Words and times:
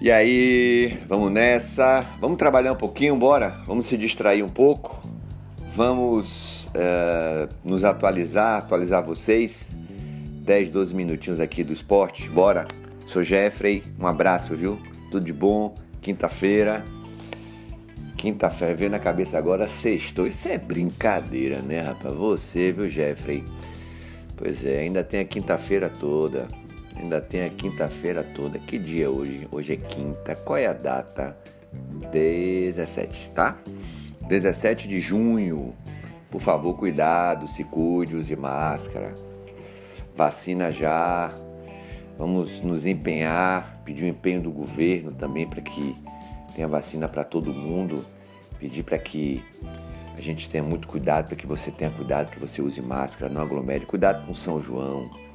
E 0.00 0.12
aí, 0.12 0.96
vamos 1.08 1.32
nessa. 1.32 2.06
Vamos 2.20 2.38
trabalhar 2.38 2.72
um 2.72 2.76
pouquinho, 2.76 3.16
bora? 3.16 3.56
Vamos 3.66 3.86
se 3.86 3.96
distrair 3.96 4.44
um 4.44 4.48
pouco. 4.48 5.02
Vamos 5.74 6.66
uh, 6.66 7.52
nos 7.64 7.82
atualizar, 7.82 8.58
atualizar 8.58 9.04
vocês. 9.04 9.66
10, 10.44 10.70
12 10.70 10.94
minutinhos 10.94 11.40
aqui 11.40 11.64
do 11.64 11.72
esporte, 11.72 12.28
bora? 12.28 12.68
Sou 13.08 13.24
Jeffrey, 13.24 13.82
um 13.98 14.06
abraço, 14.06 14.54
viu? 14.54 14.78
Tudo 15.10 15.26
de 15.26 15.32
bom, 15.32 15.74
quinta-feira. 16.00 16.84
Quinta-feira, 18.16 18.76
veio 18.76 18.90
na 18.92 19.00
cabeça 19.00 19.36
agora, 19.36 19.68
sextou. 19.68 20.28
Isso 20.28 20.46
é 20.46 20.56
brincadeira, 20.56 21.60
né, 21.60 21.80
rapaz? 21.80 22.14
Você, 22.14 22.70
viu, 22.70 22.88
Jeffrey? 22.88 23.44
Pois 24.36 24.64
é, 24.64 24.78
ainda 24.78 25.02
tem 25.02 25.18
a 25.18 25.24
quinta-feira 25.24 25.90
toda. 25.90 26.46
Ainda 27.00 27.20
tem 27.20 27.44
a 27.44 27.48
quinta-feira 27.48 28.24
toda. 28.34 28.58
Que 28.58 28.78
dia 28.78 29.06
é 29.06 29.08
hoje? 29.08 29.46
Hoje 29.52 29.74
é 29.74 29.76
quinta. 29.76 30.34
Qual 30.34 30.56
é 30.56 30.66
a 30.66 30.72
data? 30.72 31.36
17, 32.10 33.30
tá? 33.34 33.56
17 34.26 34.88
de 34.88 35.00
junho. 35.00 35.74
Por 36.30 36.40
favor, 36.40 36.74
cuidado, 36.74 37.46
se 37.48 37.62
cuide, 37.64 38.16
use 38.16 38.34
máscara. 38.34 39.14
Vacina 40.14 40.72
já. 40.72 41.32
Vamos 42.18 42.60
nos 42.60 42.84
empenhar, 42.84 43.80
pedir 43.84 44.02
o 44.02 44.08
empenho 44.08 44.42
do 44.42 44.50
governo 44.50 45.12
também 45.12 45.48
para 45.48 45.60
que 45.60 45.94
tenha 46.54 46.66
vacina 46.66 47.08
para 47.08 47.22
todo 47.22 47.54
mundo. 47.54 48.04
Pedir 48.58 48.82
para 48.82 48.98
que 48.98 49.40
a 50.16 50.20
gente 50.20 50.48
tenha 50.48 50.64
muito 50.64 50.88
cuidado, 50.88 51.28
para 51.28 51.36
que 51.36 51.46
você 51.46 51.70
tenha 51.70 51.92
cuidado, 51.92 52.32
que 52.32 52.40
você 52.40 52.60
use 52.60 52.82
máscara, 52.82 53.32
não 53.32 53.40
aglomere. 53.40 53.86
Cuidado 53.86 54.26
com 54.26 54.34
São 54.34 54.60
João 54.60 55.27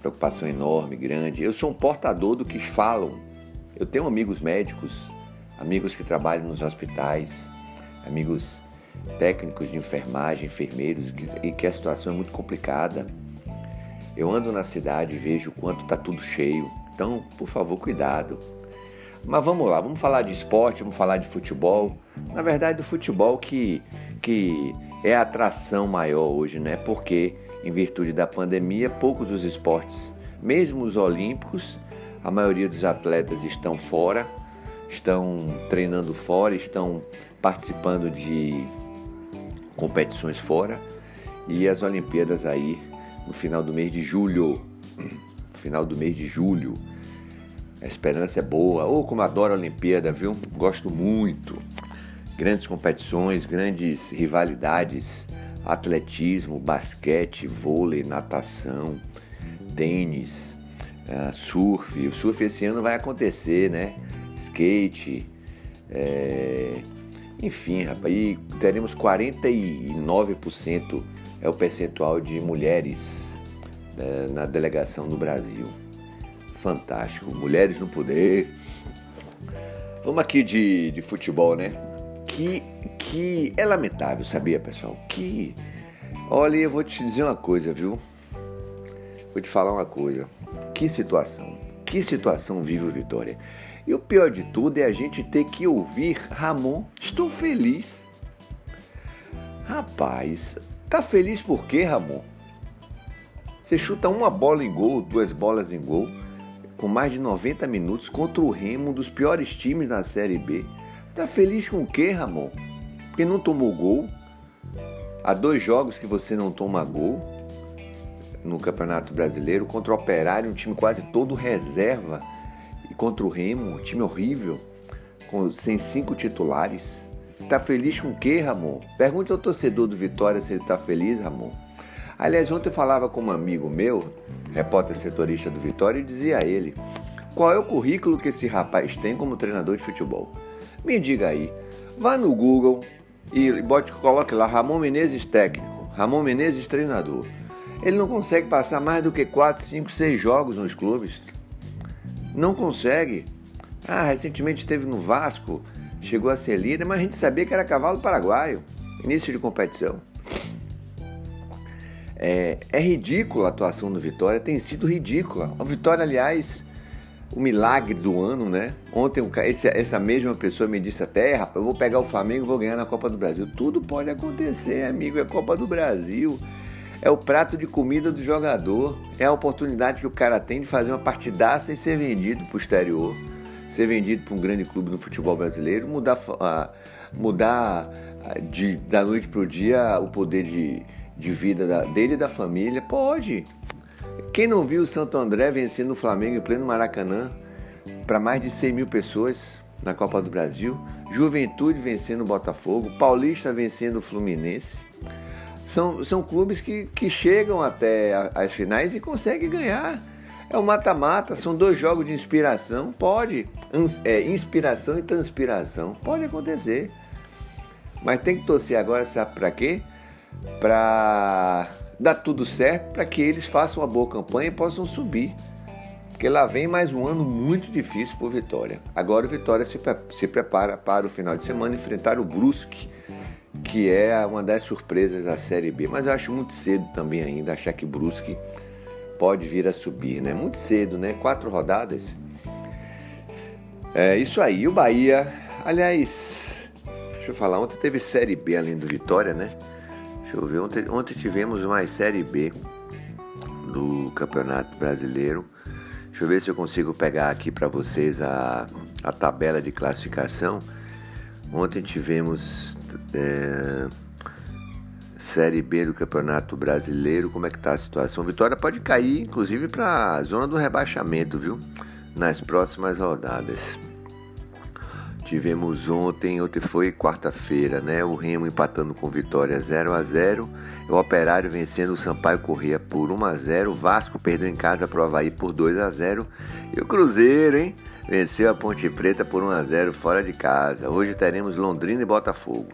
preocupação 0.00 0.48
enorme, 0.48 0.96
grande. 0.96 1.42
Eu 1.42 1.52
sou 1.52 1.70
um 1.70 1.74
portador 1.74 2.34
do 2.34 2.44
que 2.44 2.58
falam. 2.58 3.20
Eu 3.76 3.86
tenho 3.86 4.06
amigos 4.06 4.40
médicos, 4.40 4.92
amigos 5.58 5.94
que 5.94 6.02
trabalham 6.02 6.48
nos 6.48 6.60
hospitais, 6.60 7.48
amigos 8.06 8.60
técnicos 9.18 9.70
de 9.70 9.76
enfermagem, 9.76 10.46
enfermeiros, 10.46 11.12
e 11.42 11.52
que 11.52 11.66
a 11.66 11.72
situação 11.72 12.12
é 12.12 12.16
muito 12.16 12.32
complicada. 12.32 13.06
Eu 14.16 14.30
ando 14.30 14.50
na 14.52 14.64
cidade 14.64 15.16
e 15.16 15.18
vejo 15.18 15.50
o 15.50 15.52
quanto 15.52 15.82
está 15.82 15.96
tudo 15.96 16.20
cheio. 16.20 16.70
Então, 16.94 17.22
por 17.38 17.48
favor, 17.48 17.78
cuidado. 17.78 18.38
Mas 19.24 19.44
vamos 19.44 19.68
lá, 19.68 19.80
vamos 19.80 20.00
falar 20.00 20.22
de 20.22 20.32
esporte, 20.32 20.82
vamos 20.82 20.96
falar 20.96 21.18
de 21.18 21.26
futebol. 21.28 21.96
Na 22.32 22.42
verdade, 22.42 22.78
do 22.78 22.82
futebol 22.82 23.38
que, 23.38 23.82
que 24.20 24.74
é 25.04 25.14
a 25.14 25.22
atração 25.22 25.86
maior 25.86 26.30
hoje, 26.30 26.58
né? 26.58 26.76
Porque 26.76 27.34
em 27.64 27.70
virtude 27.70 28.12
da 28.12 28.26
pandemia, 28.26 28.88
poucos 28.88 29.30
os 29.30 29.44
esportes, 29.44 30.12
mesmo 30.42 30.82
os 30.82 30.96
olímpicos, 30.96 31.76
a 32.22 32.30
maioria 32.30 32.68
dos 32.68 32.84
atletas 32.84 33.42
estão 33.44 33.78
fora, 33.78 34.26
estão 34.88 35.46
treinando 35.68 36.14
fora, 36.14 36.54
estão 36.54 37.02
participando 37.40 38.10
de 38.10 38.64
competições 39.76 40.38
fora 40.38 40.78
e 41.48 41.66
as 41.66 41.82
Olimpíadas 41.82 42.44
aí 42.44 42.78
no 43.26 43.32
final 43.32 43.62
do 43.62 43.72
mês 43.72 43.92
de 43.92 44.02
julho. 44.02 44.60
Final 45.54 45.84
do 45.84 45.94
mês 45.94 46.16
de 46.16 46.26
julho. 46.26 46.72
A 47.82 47.86
esperança 47.86 48.38
é 48.38 48.42
boa. 48.42 48.86
Ou 48.86 49.00
oh, 49.00 49.04
como 49.04 49.20
adoro 49.20 49.52
a 49.52 49.56
Olimpíada, 49.56 50.10
viu? 50.10 50.34
Gosto 50.56 50.88
muito. 50.88 51.60
Grandes 52.34 52.66
competições, 52.66 53.44
grandes 53.44 54.10
rivalidades 54.10 55.22
atletismo, 55.64 56.58
basquete, 56.58 57.46
vôlei, 57.46 58.02
natação, 58.02 58.98
tênis, 59.76 60.52
uh, 61.08 61.34
surf. 61.34 62.06
O 62.06 62.12
surf 62.12 62.44
esse 62.44 62.64
ano 62.64 62.82
vai 62.82 62.94
acontecer, 62.94 63.70
né? 63.70 63.94
Skate, 64.36 65.28
é... 65.90 66.80
enfim, 67.42 67.82
rapaz, 67.82 68.14
e 68.14 68.38
teremos 68.58 68.94
49% 68.94 71.02
é 71.42 71.48
o 71.48 71.54
percentual 71.54 72.20
de 72.20 72.40
mulheres 72.40 73.28
né, 73.96 74.26
na 74.30 74.46
delegação 74.46 75.06
no 75.06 75.16
Brasil. 75.16 75.66
Fantástico, 76.56 77.34
mulheres 77.34 77.78
no 77.78 77.88
poder. 77.88 78.48
Vamos 80.04 80.20
aqui 80.20 80.42
de, 80.42 80.90
de 80.90 81.00
futebol, 81.00 81.56
né? 81.56 81.89
Que, 82.30 82.62
que 82.98 83.52
é 83.56 83.64
lamentável, 83.64 84.24
sabia, 84.24 84.60
pessoal? 84.60 84.96
Que. 85.08 85.54
Olha, 86.30 86.56
eu 86.56 86.70
vou 86.70 86.84
te 86.84 87.04
dizer 87.04 87.24
uma 87.24 87.36
coisa, 87.36 87.72
viu? 87.72 87.98
Vou 89.32 89.42
te 89.42 89.48
falar 89.48 89.72
uma 89.72 89.84
coisa. 89.84 90.28
Que 90.74 90.88
situação. 90.88 91.58
Que 91.84 92.02
situação 92.02 92.62
vive 92.62 92.86
o 92.86 92.90
Vitória. 92.90 93.36
E 93.86 93.92
o 93.92 93.98
pior 93.98 94.30
de 94.30 94.44
tudo 94.44 94.78
é 94.78 94.84
a 94.84 94.92
gente 94.92 95.24
ter 95.24 95.44
que 95.44 95.66
ouvir 95.66 96.16
Ramon. 96.30 96.84
Estou 97.00 97.28
feliz. 97.28 98.00
Rapaz, 99.66 100.56
tá 100.88 101.02
feliz 101.02 101.42
por 101.42 101.64
quê, 101.66 101.82
Ramon? 101.82 102.22
Você 103.64 103.76
chuta 103.78 104.08
uma 104.08 104.30
bola 104.30 104.64
em 104.64 104.72
gol, 104.72 105.02
duas 105.02 105.32
bolas 105.32 105.72
em 105.72 105.80
gol, 105.80 106.08
com 106.76 106.88
mais 106.88 107.12
de 107.12 107.20
90 107.20 107.66
minutos 107.66 108.08
contra 108.08 108.40
o 108.40 108.50
Remo, 108.50 108.90
um 108.90 108.92
dos 108.92 109.08
piores 109.08 109.54
times 109.54 109.88
na 109.88 110.02
Série 110.02 110.38
B. 110.38 110.64
Tá 111.14 111.26
feliz 111.26 111.68
com 111.68 111.82
o 111.82 111.86
quê, 111.86 112.12
Ramon? 112.12 112.50
Porque 113.08 113.24
não 113.24 113.40
tomou 113.40 113.74
gol? 113.74 114.06
Há 115.24 115.34
dois 115.34 115.60
jogos 115.60 115.98
que 115.98 116.06
você 116.06 116.36
não 116.36 116.52
toma 116.52 116.84
gol 116.84 117.20
no 118.44 118.58
Campeonato 118.58 119.12
Brasileiro 119.12 119.66
contra 119.66 119.92
o 119.92 119.96
Operário, 119.96 120.48
um 120.48 120.54
time 120.54 120.74
quase 120.74 121.02
todo 121.12 121.34
reserva, 121.34 122.20
e 122.88 122.94
contra 122.94 123.26
o 123.26 123.28
Remo, 123.28 123.72
um 123.72 123.78
time 123.78 124.02
horrível, 124.02 124.58
com, 125.28 125.50
sem 125.50 125.78
cinco 125.78 126.14
titulares. 126.14 127.02
Tá 127.48 127.58
feliz 127.58 127.98
com 127.98 128.12
o 128.12 128.16
quê, 128.16 128.40
Ramon? 128.40 128.80
Pergunte 128.96 129.32
ao 129.32 129.38
torcedor 129.38 129.88
do 129.88 129.96
Vitória 129.96 130.40
se 130.40 130.52
ele 130.52 130.64
tá 130.64 130.78
feliz, 130.78 131.20
Ramon. 131.20 131.50
Aliás, 132.16 132.52
ontem 132.52 132.68
eu 132.68 132.72
falava 132.72 133.08
com 133.08 133.20
um 133.20 133.30
amigo 133.32 133.68
meu, 133.68 134.14
repórter 134.52 134.96
setorista 134.96 135.50
do 135.50 135.58
Vitória, 135.58 135.98
e 135.98 136.04
dizia 136.04 136.38
a 136.38 136.46
ele 136.46 136.72
qual 137.34 137.52
é 137.52 137.58
o 137.58 137.64
currículo 137.64 138.16
que 138.16 138.28
esse 138.28 138.46
rapaz 138.46 138.96
tem 138.96 139.16
como 139.16 139.36
treinador 139.36 139.76
de 139.76 139.82
futebol. 139.82 140.30
Me 140.84 140.98
diga 140.98 141.28
aí, 141.28 141.52
vá 141.98 142.16
no 142.16 142.34
Google 142.34 142.80
e 143.32 143.60
bote, 143.62 143.92
coloque 143.92 144.34
lá 144.34 144.46
Ramon 144.46 144.78
Menezes 144.78 145.24
técnico, 145.24 145.90
Ramon 145.94 146.22
Menezes 146.22 146.66
treinador. 146.66 147.26
Ele 147.82 147.96
não 147.96 148.08
consegue 148.08 148.48
passar 148.48 148.80
mais 148.80 149.02
do 149.02 149.12
que 149.12 149.24
4, 149.24 149.64
5, 149.64 149.90
6 149.90 150.20
jogos 150.20 150.56
nos 150.56 150.74
clubes. 150.74 151.12
Não 152.34 152.54
consegue. 152.54 153.24
Ah, 153.88 154.04
recentemente 154.04 154.62
esteve 154.62 154.86
no 154.86 155.00
Vasco, 155.00 155.62
chegou 156.00 156.30
a 156.30 156.36
ser 156.36 156.58
líder, 156.58 156.84
mas 156.84 156.98
a 156.98 157.02
gente 157.02 157.14
sabia 157.14 157.46
que 157.46 157.54
era 157.54 157.64
cavalo 157.64 158.00
paraguaio, 158.00 158.62
início 159.02 159.32
de 159.32 159.38
competição. 159.38 160.00
É, 162.16 162.58
é 162.70 162.78
ridícula 162.78 163.46
a 163.46 163.48
atuação 163.48 163.90
do 163.90 163.98
Vitória, 163.98 164.38
tem 164.38 164.58
sido 164.58 164.86
ridícula. 164.86 165.54
O 165.58 165.64
Vitória, 165.64 166.02
aliás, 166.02 166.62
o 167.32 167.40
milagre 167.40 167.94
do 167.94 168.20
ano, 168.20 168.48
né? 168.48 168.74
Ontem 168.92 169.22
essa 169.44 169.98
mesma 169.98 170.34
pessoa 170.34 170.68
me 170.68 170.80
disse 170.80 171.02
até, 171.02 171.34
rapaz, 171.34 171.56
eu 171.56 171.64
vou 171.64 171.74
pegar 171.74 172.00
o 172.00 172.04
Flamengo 172.04 172.44
e 172.44 172.46
vou 172.46 172.58
ganhar 172.58 172.76
na 172.76 172.84
Copa 172.84 173.08
do 173.08 173.16
Brasil. 173.16 173.46
Tudo 173.56 173.80
pode 173.80 174.10
acontecer, 174.10 174.84
amigo, 174.84 175.18
é 175.18 175.24
Copa 175.24 175.56
do 175.56 175.66
Brasil. 175.66 176.38
É 177.02 177.08
o 177.08 177.16
prato 177.16 177.56
de 177.56 177.66
comida 177.66 178.12
do 178.12 178.22
jogador, 178.22 178.98
é 179.18 179.24
a 179.24 179.32
oportunidade 179.32 180.00
que 180.00 180.06
o 180.06 180.10
cara 180.10 180.38
tem 180.38 180.60
de 180.60 180.66
fazer 180.66 180.90
uma 180.90 180.98
partidaça 180.98 181.72
e 181.72 181.76
ser 181.76 181.96
vendido 181.96 182.44
para 182.44 182.54
o 182.54 182.58
exterior, 182.58 183.16
ser 183.70 183.86
vendido 183.86 184.22
para 184.24 184.34
um 184.34 184.38
grande 184.38 184.66
clube 184.66 184.90
no 184.90 184.98
futebol 184.98 185.34
brasileiro, 185.34 185.88
mudar, 185.88 186.18
mudar 187.10 187.90
de, 188.50 188.76
da 188.76 189.02
noite 189.02 189.26
para 189.28 189.40
o 189.40 189.46
dia 189.46 189.98
o 189.98 190.08
poder 190.08 190.44
de, 190.44 190.82
de 191.16 191.32
vida 191.32 191.66
da, 191.66 191.84
dele 191.84 192.14
e 192.14 192.16
da 192.18 192.28
família. 192.28 192.82
Pode, 192.82 193.44
quem 194.32 194.46
não 194.46 194.64
viu 194.64 194.82
o 194.82 194.86
Santo 194.86 195.18
André 195.18 195.50
vencendo 195.50 195.90
o 195.90 195.94
Flamengo 195.94 196.36
em 196.36 196.40
pleno 196.40 196.64
Maracanã 196.64 197.30
para 198.06 198.20
mais 198.20 198.40
de 198.42 198.50
100 198.50 198.72
mil 198.72 198.86
pessoas 198.86 199.38
na 199.82 199.92
Copa 199.94 200.22
do 200.22 200.30
Brasil? 200.30 200.78
Juventude 201.10 201.78
vencendo 201.80 202.20
o 202.20 202.24
Botafogo, 202.24 202.90
Paulista 202.98 203.52
vencendo 203.52 203.96
o 203.96 204.02
Fluminense. 204.02 204.78
São, 205.68 206.04
são 206.04 206.22
clubes 206.22 206.60
que, 206.60 206.86
que 206.94 207.08
chegam 207.08 207.62
até 207.62 208.30
as 208.34 208.52
finais 208.52 208.94
e 208.94 209.00
conseguem 209.00 209.48
ganhar. 209.48 210.02
É 210.48 210.58
o 210.58 210.62
mata-mata, 210.62 211.36
são 211.36 211.54
dois 211.54 211.78
jogos 211.78 212.06
de 212.06 212.12
inspiração. 212.12 212.92
Pode. 212.92 213.48
É, 214.04 214.20
inspiração 214.22 214.98
e 214.98 215.02
transpiração. 215.02 215.94
Pode 215.94 216.24
acontecer. 216.24 216.90
Mas 218.02 218.20
tem 218.20 218.38
que 218.38 218.46
torcer 218.46 218.76
agora, 218.76 219.04
sabe 219.04 219.34
para 219.34 219.50
quê? 219.50 219.80
Para 220.58 221.70
dá 222.00 222.14
tudo 222.14 222.46
certo 222.46 222.94
para 222.94 223.04
que 223.04 223.20
eles 223.20 223.44
façam 223.44 223.82
uma 223.82 223.86
boa 223.86 224.08
campanha 224.08 224.48
e 224.48 224.50
possam 224.50 224.86
subir. 224.86 225.34
Porque 226.10 226.28
lá 226.28 226.46
vem 226.46 226.66
mais 226.66 226.92
um 226.94 227.06
ano 227.06 227.22
muito 227.22 227.70
difícil 227.70 228.16
para 228.16 228.26
o 228.26 228.30
Vitória. 228.30 228.80
Agora 228.96 229.26
o 229.26 229.28
Vitória 229.28 229.66
se, 229.66 229.78
se 230.18 230.26
prepara 230.26 230.78
para 230.78 231.06
o 231.06 231.10
final 231.10 231.36
de 231.36 231.44
semana 231.44 231.74
enfrentar 231.74 232.18
o 232.18 232.24
Brusque, 232.24 232.88
que 233.62 233.90
é 233.90 234.24
uma 234.24 234.42
das 234.42 234.62
surpresas 234.62 235.24
da 235.24 235.36
Série 235.36 235.70
B. 235.70 235.88
Mas 235.88 236.06
eu 236.06 236.12
acho 236.12 236.32
muito 236.32 236.54
cedo 236.54 236.84
também 236.94 237.22
ainda 237.22 237.52
achar 237.52 237.74
que 237.74 237.84
Brusque 237.84 238.36
pode 239.18 239.46
vir 239.46 239.68
a 239.68 239.72
subir, 239.72 240.22
né? 240.22 240.32
Muito 240.32 240.56
cedo, 240.56 240.96
né? 240.96 241.14
Quatro 241.20 241.50
rodadas. 241.50 242.14
É 243.94 244.16
isso 244.16 244.40
aí, 244.40 244.66
o 244.66 244.72
Bahia, 244.72 245.30
aliás, 245.64 246.70
deixa 247.14 247.32
eu 247.32 247.34
falar, 247.34 247.58
ontem 247.58 247.76
teve 247.76 247.98
Série 247.98 248.36
B 248.36 248.56
além 248.56 248.78
do 248.78 248.86
Vitória, 248.86 249.34
né? 249.34 249.50
Deixa 250.30 250.44
eu 250.44 250.46
ver, 250.46 250.60
ontem, 250.60 250.88
ontem 250.88 251.12
tivemos 251.12 251.64
mais 251.64 251.90
Série 251.90 252.22
B 252.22 252.52
do 253.72 254.12
Campeonato 254.14 254.78
Brasileiro. 254.78 255.44
Deixa 256.10 256.22
eu 256.22 256.28
ver 256.28 256.40
se 256.40 256.48
eu 256.48 256.54
consigo 256.54 256.94
pegar 256.94 257.30
aqui 257.30 257.50
para 257.50 257.66
vocês 257.66 258.22
a, 258.22 258.68
a 259.02 259.10
tabela 259.10 259.60
de 259.60 259.72
classificação. 259.72 260.60
Ontem 261.52 261.82
tivemos 261.82 262.76
é, 263.12 263.88
Série 265.18 265.62
B 265.62 265.86
do 265.86 265.94
Campeonato 265.94 266.56
Brasileiro. 266.56 267.28
Como 267.28 267.46
é 267.46 267.50
que 267.50 267.58
tá 267.58 267.72
a 267.72 267.78
situação? 267.78 268.22
Vitória 268.22 268.56
pode 268.56 268.78
cair, 268.78 269.22
inclusive, 269.22 269.66
para 269.66 270.14
a 270.14 270.22
zona 270.22 270.46
do 270.46 270.56
rebaixamento, 270.56 271.40
viu? 271.40 271.58
Nas 272.14 272.40
próximas 272.40 272.96
rodadas. 272.98 273.58
Tivemos 275.30 275.88
ontem, 275.88 276.42
ontem 276.42 276.58
foi 276.58 276.90
quarta-feira, 276.90 277.80
né? 277.80 278.04
O 278.04 278.16
Remo 278.16 278.48
empatando 278.48 278.92
com 278.92 279.08
Vitória 279.08 279.60
0 279.60 279.92
a 279.92 280.02
0 280.02 280.50
o 280.88 280.96
Operário 280.96 281.48
vencendo 281.48 281.92
o 281.92 281.96
Sampaio 281.96 282.40
Corrêa 282.40 282.80
por 282.80 283.12
1 283.12 283.24
a 283.24 283.34
0 283.34 283.70
o 283.70 283.72
Vasco 283.72 284.18
perdeu 284.18 284.48
em 284.48 284.56
casa 284.56 284.88
para 284.88 285.00
o 285.00 285.04
Havaí 285.04 285.30
por 285.30 285.52
2 285.52 285.78
a 285.78 285.88
0 285.88 286.26
e 286.76 286.80
o 286.80 286.84
Cruzeiro, 286.84 287.58
hein? 287.58 287.76
Venceu 288.08 288.50
a 288.50 288.54
Ponte 288.54 288.90
Preta 288.90 289.24
por 289.24 289.44
1 289.44 289.50
a 289.50 289.62
0 289.62 289.92
fora 289.92 290.20
de 290.20 290.32
casa. 290.32 290.90
Hoje 290.90 291.14
teremos 291.14 291.56
Londrina 291.56 292.02
e 292.02 292.04
Botafogo. 292.04 292.66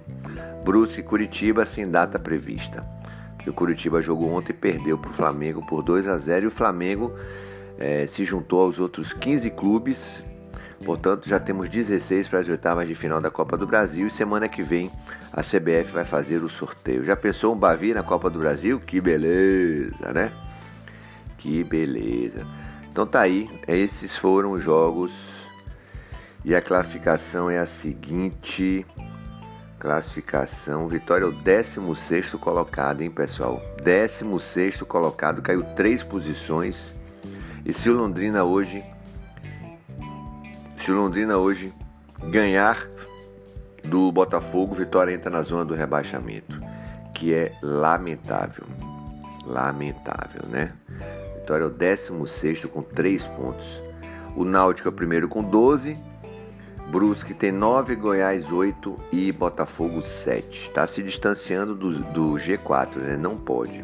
Brusque 0.64 1.00
e 1.00 1.02
Curitiba 1.02 1.66
sem 1.66 1.90
data 1.90 2.18
prevista. 2.18 2.82
o 3.46 3.52
Curitiba 3.52 4.00
jogou 4.00 4.32
ontem 4.32 4.52
e 4.52 4.56
perdeu 4.56 4.96
para 4.96 5.10
o 5.10 5.12
Flamengo 5.12 5.60
por 5.66 5.82
2 5.82 6.08
a 6.08 6.16
0 6.16 6.44
e 6.44 6.48
o 6.48 6.50
Flamengo 6.50 7.12
eh, 7.78 8.06
se 8.06 8.24
juntou 8.24 8.62
aos 8.62 8.78
outros 8.78 9.12
15 9.12 9.50
clubes 9.50 10.24
Portanto, 10.84 11.28
já 11.28 11.40
temos 11.40 11.68
16 11.68 12.28
para 12.28 12.40
as 12.40 12.48
oitavas 12.48 12.86
de 12.86 12.94
final 12.94 13.20
da 13.20 13.30
Copa 13.30 13.56
do 13.56 13.66
Brasil 13.66 14.06
e 14.06 14.10
semana 14.10 14.48
que 14.48 14.62
vem 14.62 14.90
a 15.32 15.40
CBF 15.40 15.92
vai 15.92 16.04
fazer 16.04 16.42
o 16.42 16.48
sorteio. 16.48 17.04
Já 17.04 17.16
pensou 17.16 17.54
um 17.54 17.58
Bavi 17.58 17.94
na 17.94 18.02
Copa 18.02 18.30
do 18.30 18.38
Brasil? 18.38 18.78
Que 18.80 19.00
beleza, 19.00 20.12
né? 20.12 20.32
Que 21.38 21.64
beleza. 21.64 22.46
Então 22.90 23.06
tá 23.06 23.20
aí, 23.20 23.50
esses 23.66 24.16
foram 24.16 24.52
os 24.52 24.62
jogos 24.62 25.12
e 26.44 26.54
a 26.54 26.62
classificação 26.62 27.50
é 27.50 27.58
a 27.58 27.66
seguinte. 27.66 28.86
Classificação, 29.78 30.88
Vitória 30.88 31.24
é 31.24 31.28
o 31.28 31.32
16 31.32 32.30
colocado, 32.32 33.02
hein, 33.02 33.10
pessoal? 33.10 33.60
16 33.82 34.82
colocado, 34.82 35.42
caiu 35.42 35.62
três 35.74 36.02
posições. 36.02 36.90
E 37.64 37.72
se 37.72 37.90
o 37.90 37.92
Londrina 37.92 38.44
hoje 38.44 38.82
se 40.86 40.92
o 40.92 40.94
Londrina 40.94 41.36
hoje 41.36 41.74
ganhar 42.30 42.88
do 43.82 44.12
Botafogo, 44.12 44.72
Vitória 44.72 45.12
entra 45.12 45.28
na 45.28 45.42
zona 45.42 45.64
do 45.64 45.74
rebaixamento, 45.74 46.56
que 47.12 47.34
é 47.34 47.52
lamentável. 47.60 48.64
Lamentável, 49.44 50.42
né? 50.48 50.72
Vitória 51.40 51.64
é 51.64 51.66
o 51.66 51.70
16 51.70 52.66
com 52.66 52.82
3 52.82 53.24
pontos. 53.26 53.66
O 54.36 54.44
Náutico 54.44 54.86
é 54.86 54.92
o 54.92 54.94
primeiro 54.94 55.28
com 55.28 55.42
12. 55.42 55.96
Brusque 56.86 57.34
tem 57.34 57.50
9, 57.50 57.96
Goiás 57.96 58.48
8 58.52 58.94
e 59.10 59.32
Botafogo 59.32 60.02
7. 60.02 60.68
Está 60.68 60.86
se 60.86 61.02
distanciando 61.02 61.74
do, 61.74 61.98
do 61.98 62.34
G4, 62.34 62.94
né? 62.98 63.16
Não 63.16 63.36
pode. 63.36 63.80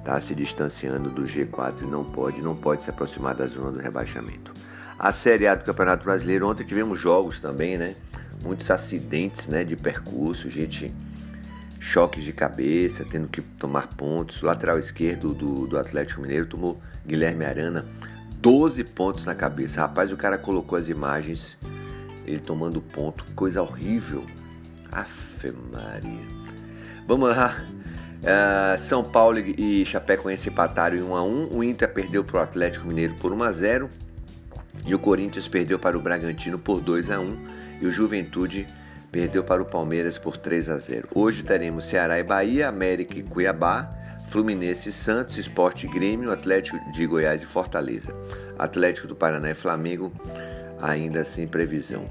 Está 0.00 0.20
se 0.20 0.34
distanciando 0.34 1.08
do 1.08 1.22
G4 1.22 1.82
e 1.82 1.86
não 1.86 2.04
pode, 2.04 2.42
não 2.42 2.56
pode 2.56 2.82
se 2.82 2.90
aproximar 2.90 3.36
da 3.36 3.46
zona 3.46 3.70
do 3.70 3.78
rebaixamento. 3.78 4.55
A 4.98 5.12
Série 5.12 5.46
A 5.46 5.54
do 5.54 5.64
Campeonato 5.64 6.04
Brasileiro, 6.04 6.48
ontem 6.48 6.64
tivemos 6.64 6.98
jogos 6.98 7.38
também, 7.38 7.76
né? 7.76 7.94
Muitos 8.42 8.70
acidentes 8.70 9.46
né, 9.46 9.62
de 9.62 9.76
percurso, 9.76 10.50
gente, 10.50 10.94
choques 11.78 12.24
de 12.24 12.32
cabeça, 12.32 13.04
tendo 13.04 13.28
que 13.28 13.42
tomar 13.42 13.88
pontos. 13.88 14.40
Lateral 14.40 14.78
esquerdo 14.78 15.34
do, 15.34 15.66
do 15.66 15.78
Atlético 15.78 16.22
Mineiro 16.22 16.46
tomou 16.46 16.80
Guilherme 17.06 17.44
Arana 17.44 17.84
12 18.40 18.84
pontos 18.84 19.24
na 19.24 19.34
cabeça. 19.34 19.80
Rapaz, 19.80 20.12
o 20.12 20.16
cara 20.16 20.38
colocou 20.38 20.78
as 20.78 20.88
imagens, 20.88 21.58
ele 22.24 22.40
tomando 22.40 22.80
ponto, 22.80 23.24
coisa 23.34 23.62
horrível. 23.62 24.24
Afe 24.90 25.52
Maria. 25.72 26.26
Vamos 27.06 27.36
lá. 27.36 27.66
Uh, 28.22 28.78
São 28.78 29.04
Paulo 29.04 29.38
e 29.38 29.84
Chapecoense 29.84 30.48
empataram 30.48 30.96
em 30.96 31.02
1 31.02 31.14
a 31.14 31.22
1. 31.22 31.56
O 31.56 31.62
Inter 31.62 31.92
perdeu 31.92 32.24
para 32.24 32.40
o 32.40 32.42
Atlético 32.42 32.86
Mineiro 32.86 33.14
por 33.16 33.32
1 33.32 33.42
a 33.42 33.52
0. 33.52 33.90
E 34.86 34.94
o 34.94 34.98
Corinthians 34.98 35.48
perdeu 35.48 35.78
para 35.78 35.98
o 35.98 36.00
Bragantino 36.00 36.58
por 36.58 36.80
2 36.80 37.10
a 37.10 37.18
1 37.18 37.36
e 37.80 37.86
o 37.86 37.92
Juventude 37.92 38.66
perdeu 39.10 39.42
para 39.42 39.60
o 39.60 39.66
Palmeiras 39.66 40.16
por 40.16 40.36
3 40.36 40.68
a 40.68 40.78
0. 40.78 41.08
Hoje 41.14 41.42
teremos 41.42 41.86
Ceará 41.86 42.18
e 42.18 42.22
Bahia, 42.22 42.68
América 42.68 43.18
e 43.18 43.22
Cuiabá, 43.22 43.90
Fluminense 44.28 44.90
e 44.90 44.92
Santos, 44.92 45.36
Esporte 45.38 45.86
Grêmio, 45.88 46.30
Atlético 46.30 46.78
de 46.92 47.06
Goiás 47.06 47.42
e 47.42 47.46
Fortaleza. 47.46 48.14
Atlético 48.58 49.06
do 49.06 49.16
Paraná 49.16 49.50
e 49.50 49.54
Flamengo 49.54 50.12
ainda 50.80 51.24
sem 51.24 51.46
previsão. 51.46 52.04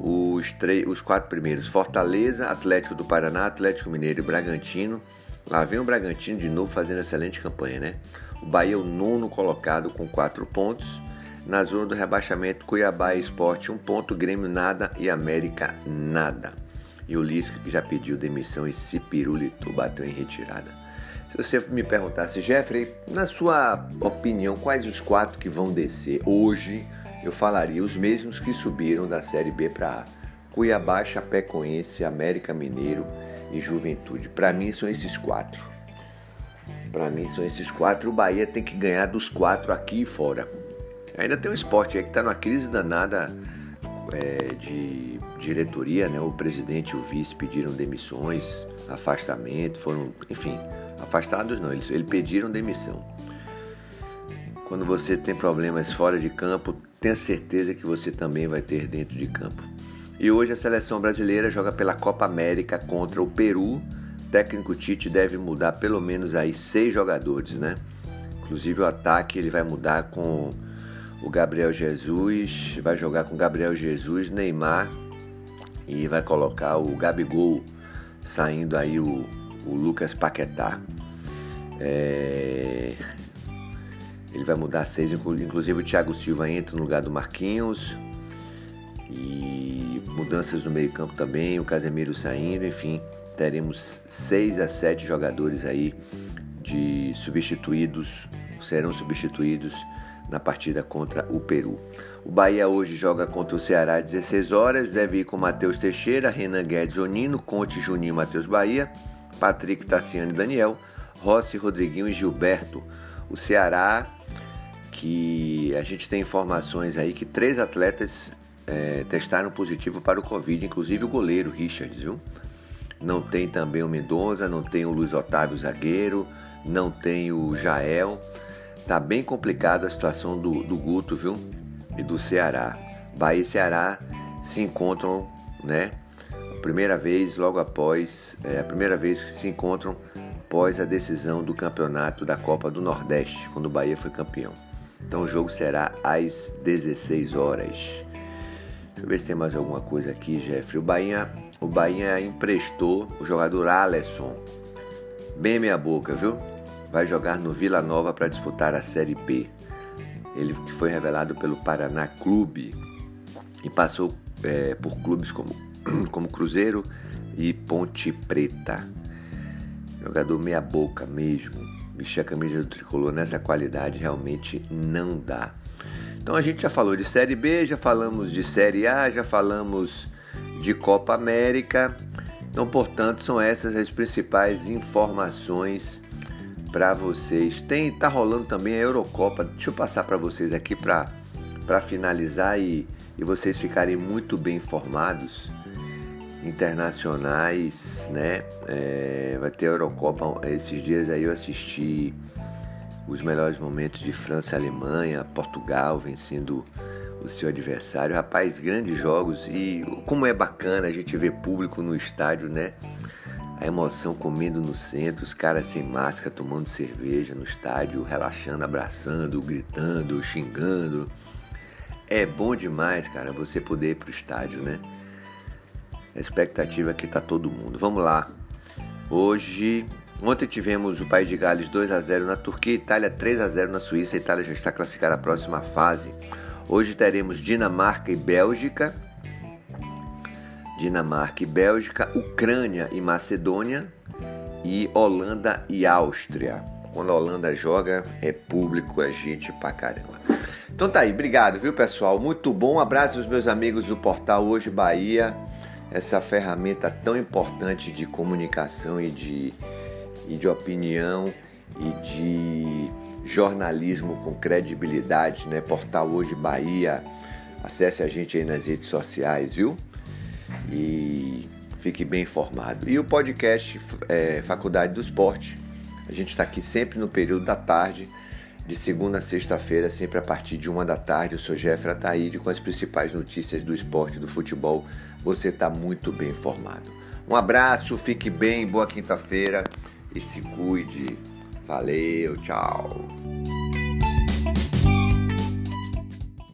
Os, 0.00 0.52
três, 0.54 0.86
os 0.86 1.00
quatro 1.00 1.28
primeiros, 1.28 1.68
Fortaleza, 1.68 2.46
Atlético 2.46 2.94
do 2.94 3.04
Paraná, 3.04 3.46
Atlético 3.46 3.90
Mineiro 3.90 4.20
e 4.20 4.22
Bragantino. 4.22 5.00
Lá 5.48 5.64
vem 5.64 5.78
o 5.78 5.84
Bragantino 5.84 6.38
de 6.38 6.48
novo 6.48 6.70
fazendo 6.70 7.00
excelente 7.00 7.40
campanha, 7.40 7.80
né? 7.80 7.94
O 8.42 8.46
Bahia 8.46 8.74
é 8.74 8.76
o 8.76 8.84
nono 8.84 9.28
colocado 9.28 9.90
com 9.90 10.08
quatro 10.08 10.46
pontos. 10.46 11.00
Na 11.50 11.64
zona 11.64 11.86
do 11.86 11.94
rebaixamento, 11.96 12.64
Cuiabá 12.64 13.16
e 13.16 13.18
Esporte, 13.18 13.72
um 13.72 13.76
ponto, 13.76 14.14
Grêmio 14.14 14.48
nada 14.48 14.88
e 14.96 15.10
América 15.10 15.74
nada. 15.84 16.52
E 17.08 17.16
o 17.16 17.22
Lisca, 17.24 17.58
que 17.58 17.72
já 17.72 17.82
pediu 17.82 18.16
demissão 18.16 18.68
e 18.68 18.72
se 18.72 19.00
pirulitou, 19.00 19.72
bateu 19.72 20.04
em 20.06 20.12
retirada. 20.12 20.70
Se 21.28 21.36
você 21.36 21.58
me 21.58 21.82
perguntasse, 21.82 22.40
Jeffrey, 22.40 22.94
na 23.08 23.26
sua 23.26 23.84
opinião, 24.00 24.54
quais 24.54 24.86
os 24.86 25.00
quatro 25.00 25.40
que 25.40 25.48
vão 25.48 25.72
descer 25.72 26.20
hoje, 26.24 26.86
eu 27.24 27.32
falaria 27.32 27.82
os 27.82 27.96
mesmos 27.96 28.38
que 28.38 28.52
subiram 28.52 29.08
da 29.08 29.20
Série 29.20 29.50
B 29.50 29.68
para 29.70 29.88
A. 29.88 30.04
Cuiabá, 30.52 31.04
Chapecoense, 31.04 32.04
América 32.04 32.54
Mineiro 32.54 33.04
e 33.50 33.60
Juventude. 33.60 34.28
Para 34.28 34.52
mim 34.52 34.70
são 34.70 34.88
esses 34.88 35.16
quatro. 35.16 35.68
Para 36.92 37.10
mim 37.10 37.26
são 37.26 37.44
esses 37.44 37.68
quatro. 37.72 38.08
O 38.08 38.12
Bahia 38.12 38.46
tem 38.46 38.62
que 38.62 38.76
ganhar 38.76 39.06
dos 39.06 39.28
quatro 39.28 39.72
aqui 39.72 40.02
e 40.02 40.06
fora. 40.06 40.59
Ainda 41.18 41.36
tem 41.36 41.50
um 41.50 41.54
esporte 41.54 41.98
aí 41.98 42.04
que 42.04 42.10
está 42.10 42.22
numa 42.22 42.34
crise 42.34 42.68
danada 42.68 43.34
é, 44.12 44.54
de 44.54 45.18
diretoria, 45.38 46.08
né? 46.08 46.20
O 46.20 46.32
presidente 46.32 46.90
e 46.94 46.96
o 46.96 47.02
vice 47.02 47.34
pediram 47.34 47.72
demissões, 47.72 48.44
afastamento, 48.88 49.78
foram, 49.78 50.12
enfim, 50.28 50.58
afastados 51.00 51.60
não, 51.60 51.72
eles, 51.72 51.90
eles 51.90 52.08
pediram 52.08 52.50
demissão. 52.50 53.04
Quando 54.68 54.84
você 54.84 55.16
tem 55.16 55.34
problemas 55.34 55.92
fora 55.92 56.18
de 56.18 56.30
campo, 56.30 56.76
tenha 57.00 57.16
certeza 57.16 57.74
que 57.74 57.84
você 57.84 58.12
também 58.12 58.46
vai 58.46 58.62
ter 58.62 58.86
dentro 58.86 59.16
de 59.16 59.26
campo. 59.26 59.62
E 60.18 60.30
hoje 60.30 60.52
a 60.52 60.56
seleção 60.56 61.00
brasileira 61.00 61.50
joga 61.50 61.72
pela 61.72 61.94
Copa 61.94 62.26
América 62.26 62.78
contra 62.78 63.22
o 63.22 63.26
Peru. 63.26 63.76
O 63.76 63.82
técnico 64.30 64.74
Tite 64.74 65.08
deve 65.08 65.36
mudar 65.38 65.72
pelo 65.72 66.00
menos 66.00 66.34
aí 66.34 66.54
seis 66.54 66.94
jogadores, 66.94 67.54
né? 67.54 67.74
Inclusive 68.44 68.82
o 68.82 68.86
ataque 68.86 69.38
ele 69.38 69.50
vai 69.50 69.62
mudar 69.62 70.04
com 70.04 70.50
o 71.22 71.28
Gabriel 71.28 71.72
Jesus, 71.72 72.78
vai 72.82 72.96
jogar 72.96 73.24
com 73.24 73.36
Gabriel 73.36 73.74
Jesus, 73.76 74.30
Neymar 74.30 74.90
e 75.86 76.06
vai 76.06 76.22
colocar 76.22 76.76
o 76.76 76.96
Gabigol 76.96 77.62
saindo 78.22 78.76
aí 78.76 78.98
o, 78.98 79.26
o 79.66 79.74
Lucas 79.74 80.14
Paquetá. 80.14 80.80
É... 81.78 82.92
Ele 84.32 84.44
vai 84.44 84.54
mudar 84.54 84.84
seis, 84.84 85.12
inclusive 85.12 85.80
o 85.80 85.84
Thiago 85.84 86.14
Silva 86.14 86.48
entra 86.48 86.76
no 86.76 86.82
lugar 86.82 87.02
do 87.02 87.10
Marquinhos. 87.10 87.94
E 89.10 90.00
mudanças 90.06 90.64
no 90.64 90.70
meio-campo 90.70 91.14
também, 91.14 91.58
o 91.58 91.64
Casemiro 91.64 92.14
saindo, 92.14 92.64
enfim, 92.64 93.00
teremos 93.36 94.00
seis 94.08 94.58
a 94.58 94.68
sete 94.68 95.04
jogadores 95.06 95.64
aí 95.64 95.92
de 96.62 97.12
substituídos, 97.16 98.08
serão 98.60 98.92
substituídos 98.92 99.74
na 100.30 100.38
partida 100.38 100.82
contra 100.82 101.26
o 101.30 101.40
Peru. 101.40 101.80
O 102.24 102.30
Bahia 102.30 102.68
hoje 102.68 102.96
joga 102.96 103.26
contra 103.26 103.56
o 103.56 103.60
Ceará 103.60 103.96
às 103.96 104.04
16 104.04 104.52
horas, 104.52 104.92
deve 104.92 105.20
ir 105.20 105.24
com 105.24 105.36
Matheus 105.36 105.78
Teixeira, 105.78 106.30
Renan 106.30 106.62
Guedes 106.62 106.96
Onino, 106.96 107.38
Conte 107.38 107.80
Juninho 107.80 108.14
Matheus 108.14 108.46
Bahia, 108.46 108.90
Patrick 109.38 109.84
Tassiano 109.86 110.30
e 110.30 110.34
Daniel, 110.34 110.76
Rossi, 111.18 111.56
Rodriguinho 111.56 112.08
e 112.08 112.12
Gilberto. 112.12 112.82
O 113.28 113.36
Ceará, 113.36 114.06
que 114.92 115.74
a 115.76 115.82
gente 115.82 116.08
tem 116.08 116.20
informações 116.20 116.96
aí 116.96 117.12
que 117.12 117.24
três 117.24 117.58
atletas 117.58 118.30
é, 118.66 119.04
testaram 119.08 119.50
positivo 119.50 120.00
para 120.00 120.20
o 120.20 120.22
Covid, 120.22 120.64
inclusive 120.64 121.04
o 121.04 121.08
goleiro 121.08 121.50
Richard, 121.50 121.96
viu? 121.98 122.20
Não 123.00 123.22
tem 123.22 123.48
também 123.48 123.82
o 123.82 123.88
Mendonça, 123.88 124.46
não 124.46 124.62
tem 124.62 124.84
o 124.84 124.90
Luiz 124.90 125.14
Otávio 125.14 125.56
zagueiro, 125.56 126.26
não 126.64 126.90
tem 126.90 127.32
o 127.32 127.56
Jael. 127.56 128.20
Tá 128.90 128.98
bem 128.98 129.22
complicada 129.22 129.86
a 129.86 129.90
situação 129.90 130.36
do, 130.36 130.64
do 130.64 130.76
Guto, 130.76 131.14
viu? 131.14 131.34
E 131.96 132.02
do 132.02 132.18
Ceará. 132.18 132.76
Bahia 133.16 133.42
e 133.42 133.44
Ceará 133.44 134.00
se 134.42 134.60
encontram, 134.60 135.28
né? 135.62 135.92
A 136.32 136.60
primeira 136.60 136.98
vez, 136.98 137.36
logo 137.36 137.60
após, 137.60 138.36
é 138.42 138.58
a 138.58 138.64
primeira 138.64 138.96
vez 138.96 139.22
que 139.22 139.32
se 139.32 139.46
encontram 139.46 139.96
após 140.44 140.80
a 140.80 140.84
decisão 140.84 141.40
do 141.40 141.54
campeonato 141.54 142.24
da 142.24 142.36
Copa 142.36 142.68
do 142.68 142.82
Nordeste, 142.82 143.48
quando 143.50 143.66
o 143.66 143.70
Bahia 143.70 143.96
foi 143.96 144.10
campeão. 144.10 144.50
Então 145.06 145.22
o 145.22 145.28
jogo 145.28 145.50
será 145.50 145.92
às 146.02 146.52
16 146.64 147.32
horas. 147.36 147.76
Deixa 147.76 148.04
eu 149.04 149.06
ver 149.06 149.20
se 149.20 149.26
tem 149.26 149.36
mais 149.36 149.54
alguma 149.54 149.80
coisa 149.80 150.10
aqui, 150.10 150.40
Jeffrey. 150.40 150.80
O 150.80 150.82
Bahia, 150.82 151.30
o 151.60 151.68
Bahia 151.68 152.20
emprestou 152.20 153.06
o 153.20 153.24
jogador 153.24 153.68
Alisson. 153.68 154.34
Bem 155.36 155.60
meia 155.60 155.78
boca, 155.78 156.12
viu? 156.16 156.36
Vai 156.90 157.06
jogar 157.06 157.38
no 157.38 157.52
Vila 157.52 157.80
Nova 157.80 158.12
para 158.12 158.28
disputar 158.28 158.74
a 158.74 158.82
Série 158.82 159.14
B. 159.14 159.48
Ele 160.36 160.54
que 160.54 160.72
foi 160.72 160.90
revelado 160.90 161.34
pelo 161.34 161.56
Paraná 161.56 162.06
Clube 162.06 162.74
e 163.62 163.70
passou 163.70 164.14
é, 164.42 164.74
por 164.74 164.96
clubes 165.00 165.30
como, 165.30 165.54
como 166.10 166.28
Cruzeiro 166.28 166.82
e 167.36 167.52
Ponte 167.52 168.12
Preta. 168.12 168.88
Jogador 170.02 170.38
meia 170.38 170.60
boca 170.60 171.06
mesmo. 171.06 171.60
Vestir 171.94 172.20
a 172.20 172.24
camisa 172.24 172.62
do 172.62 172.68
tricolor 172.68 173.12
nessa 173.12 173.38
qualidade 173.38 173.98
realmente 173.98 174.64
não 174.70 175.18
dá. 175.18 175.52
Então 176.18 176.34
a 176.34 176.42
gente 176.42 176.62
já 176.62 176.70
falou 176.70 176.96
de 176.96 177.04
Série 177.04 177.34
B, 177.34 177.66
já 177.66 177.76
falamos 177.76 178.30
de 178.30 178.42
Série 178.44 178.86
A, 178.86 179.08
já 179.10 179.24
falamos 179.24 180.06
de 180.62 180.74
Copa 180.74 181.14
América. 181.14 181.96
Então, 182.50 182.66
portanto, 182.66 183.22
são 183.22 183.40
essas 183.40 183.76
as 183.76 183.90
principais 183.90 184.66
informações 184.66 186.00
para 186.70 186.94
vocês. 186.94 187.60
Tem 187.60 187.90
tá 187.90 188.08
rolando 188.08 188.44
também 188.44 188.74
a 188.74 188.78
Eurocopa. 188.78 189.44
Deixa 189.44 189.70
eu 189.70 189.74
passar 189.74 190.04
para 190.04 190.16
vocês 190.16 190.52
aqui 190.52 190.74
para 190.74 191.10
para 191.66 191.80
finalizar 191.80 192.58
e, 192.58 192.86
e 193.16 193.22
vocês 193.22 193.56
ficarem 193.58 193.96
muito 193.96 194.36
bem 194.36 194.56
informados. 194.56 195.48
Internacionais, 196.42 198.08
né? 198.12 198.42
É, 198.66 199.36
vai 199.38 199.50
ter 199.50 199.66
a 199.66 199.70
Eurocopa. 199.70 200.46
Esses 200.48 200.82
dias 200.82 201.08
aí 201.08 201.24
eu 201.24 201.32
assisti 201.32 202.14
os 203.06 203.20
melhores 203.20 203.58
momentos 203.58 204.00
de 204.00 204.12
França 204.12 204.56
e 204.56 204.58
Alemanha, 204.58 205.24
Portugal 205.24 205.98
vencendo 205.98 206.64
o 207.22 207.28
seu 207.28 207.48
adversário. 207.48 208.14
Rapaz, 208.14 208.58
grandes 208.58 208.98
jogos 208.98 209.46
e 209.48 209.84
como 210.06 210.26
é 210.26 210.32
bacana 210.32 210.86
a 210.86 210.92
gente 210.92 211.16
ver 211.16 211.32
público 211.32 211.82
no 211.82 211.94
estádio, 211.94 212.48
né? 212.48 212.72
A 213.60 213.66
emoção 213.66 214.14
comendo 214.14 214.58
no 214.58 214.74
centro, 214.74 215.22
os 215.22 215.34
caras 215.34 215.66
sem 215.66 215.82
máscara, 215.82 216.30
tomando 216.30 216.66
cerveja 216.66 217.34
no 217.34 217.44
estádio, 217.44 218.02
relaxando, 218.02 218.64
abraçando, 218.64 219.42
gritando, 219.42 220.22
xingando. 220.22 221.06
É 222.08 222.24
bom 222.24 222.56
demais, 222.56 223.06
cara, 223.08 223.32
você 223.32 223.60
poder 223.60 223.90
ir 223.90 223.94
pro 223.96 224.08
estádio, 224.08 224.62
né? 224.62 224.80
A 226.16 226.18
expectativa 226.18 226.92
é 226.92 226.94
que 226.94 227.06
tá 227.06 227.20
todo 227.20 227.50
mundo. 227.50 227.78
Vamos 227.78 228.02
lá. 228.02 228.30
Hoje, 229.10 229.84
ontem 230.22 230.46
tivemos 230.46 230.98
o 230.98 231.06
País 231.06 231.28
de 231.28 231.36
Gales 231.36 231.68
2 231.68 231.90
a 231.90 232.00
0 232.00 232.24
na 232.24 232.36
Turquia, 232.36 232.72
Itália 232.72 233.10
3 233.10 233.42
a 233.42 233.48
0 233.48 233.72
na 233.72 233.78
Suíça. 233.78 234.16
A 234.16 234.20
Itália 234.20 234.42
já 234.42 234.52
está 234.52 234.72
classificada 234.72 235.16
à 235.16 235.18
próxima 235.18 235.60
fase. 235.60 236.10
Hoje 236.66 236.94
teremos 236.94 237.36
Dinamarca 237.36 238.10
e 238.10 238.16
Bélgica 238.16 238.94
Dinamarca 240.80 241.42
e 241.42 241.46
Bélgica, 241.46 242.10
Ucrânia 242.14 242.88
e 242.90 243.00
Macedônia 243.02 243.86
e 244.64 244.88
Holanda 244.94 245.62
e 245.68 245.84
Áustria. 245.84 246.64
Quando 246.94 247.12
a 247.12 247.14
Holanda 247.14 247.54
joga, 247.54 248.02
é 248.22 248.32
público, 248.32 249.02
é 249.02 249.12
gente 249.12 249.52
pra 249.52 249.72
caramba. 249.72 250.18
Então 250.70 250.88
tá 250.88 251.00
aí, 251.00 251.12
obrigado, 251.12 251.60
viu 251.60 251.74
pessoal? 251.74 252.18
Muito 252.18 252.50
bom. 252.52 252.76
Um 252.76 252.80
abraço 252.80 253.18
aos 253.18 253.26
meus 253.26 253.46
amigos 253.46 253.84
do 253.84 253.96
portal 253.96 254.44
Hoje 254.44 254.70
Bahia, 254.70 255.36
essa 255.90 256.20
ferramenta 256.20 256.90
tão 256.90 257.16
importante 257.16 257.92
de 257.92 258.06
comunicação 258.06 258.98
e 258.98 259.10
de, 259.10 259.52
e 260.26 260.36
de 260.36 260.48
opinião 260.48 261.32
e 261.78 261.90
de 262.06 262.90
jornalismo 263.26 264.16
com 264.24 264.34
credibilidade, 264.34 265.46
né? 265.46 265.60
Portal 265.60 266.08
Hoje 266.08 266.34
Bahia. 266.34 267.04
Acesse 267.62 268.02
a 268.02 268.08
gente 268.08 268.38
aí 268.38 268.44
nas 268.44 268.64
redes 268.64 268.88
sociais, 268.88 269.54
viu? 269.54 269.76
E 270.70 271.48
fique 271.78 272.04
bem 272.04 272.22
informado. 272.22 272.88
E 272.88 272.98
o 272.98 273.04
podcast 273.04 273.80
é, 274.08 274.42
Faculdade 274.42 274.94
do 274.94 275.00
Esporte, 275.00 275.56
a 276.08 276.12
gente 276.12 276.28
está 276.28 276.42
aqui 276.42 276.62
sempre 276.62 276.98
no 276.98 277.08
período 277.08 277.44
da 277.44 277.56
tarde, 277.56 278.08
de 278.66 278.76
segunda 278.76 279.18
a 279.18 279.20
sexta-feira, 279.20 279.90
sempre 279.90 280.18
a 280.18 280.22
partir 280.22 280.56
de 280.56 280.68
uma 280.68 280.84
da 280.84 280.96
tarde. 280.96 281.34
Eu 281.34 281.40
sou 281.40 281.56
Jeffrey 281.56 281.92
Ataíde 281.92 282.38
com 282.38 282.50
as 282.50 282.58
principais 282.58 283.12
notícias 283.12 283.62
do 283.62 283.74
esporte 283.74 284.18
do 284.18 284.28
futebol. 284.28 284.84
Você 285.24 285.48
está 285.48 285.68
muito 285.68 286.12
bem 286.12 286.30
informado. 286.30 286.90
Um 287.28 287.34
abraço, 287.34 287.96
fique 287.96 288.28
bem, 288.30 288.66
boa 288.66 288.86
quinta-feira 288.86 289.64
e 290.14 290.20
se 290.20 290.40
cuide. 290.40 291.18
Valeu, 291.66 292.36
tchau. 292.38 293.08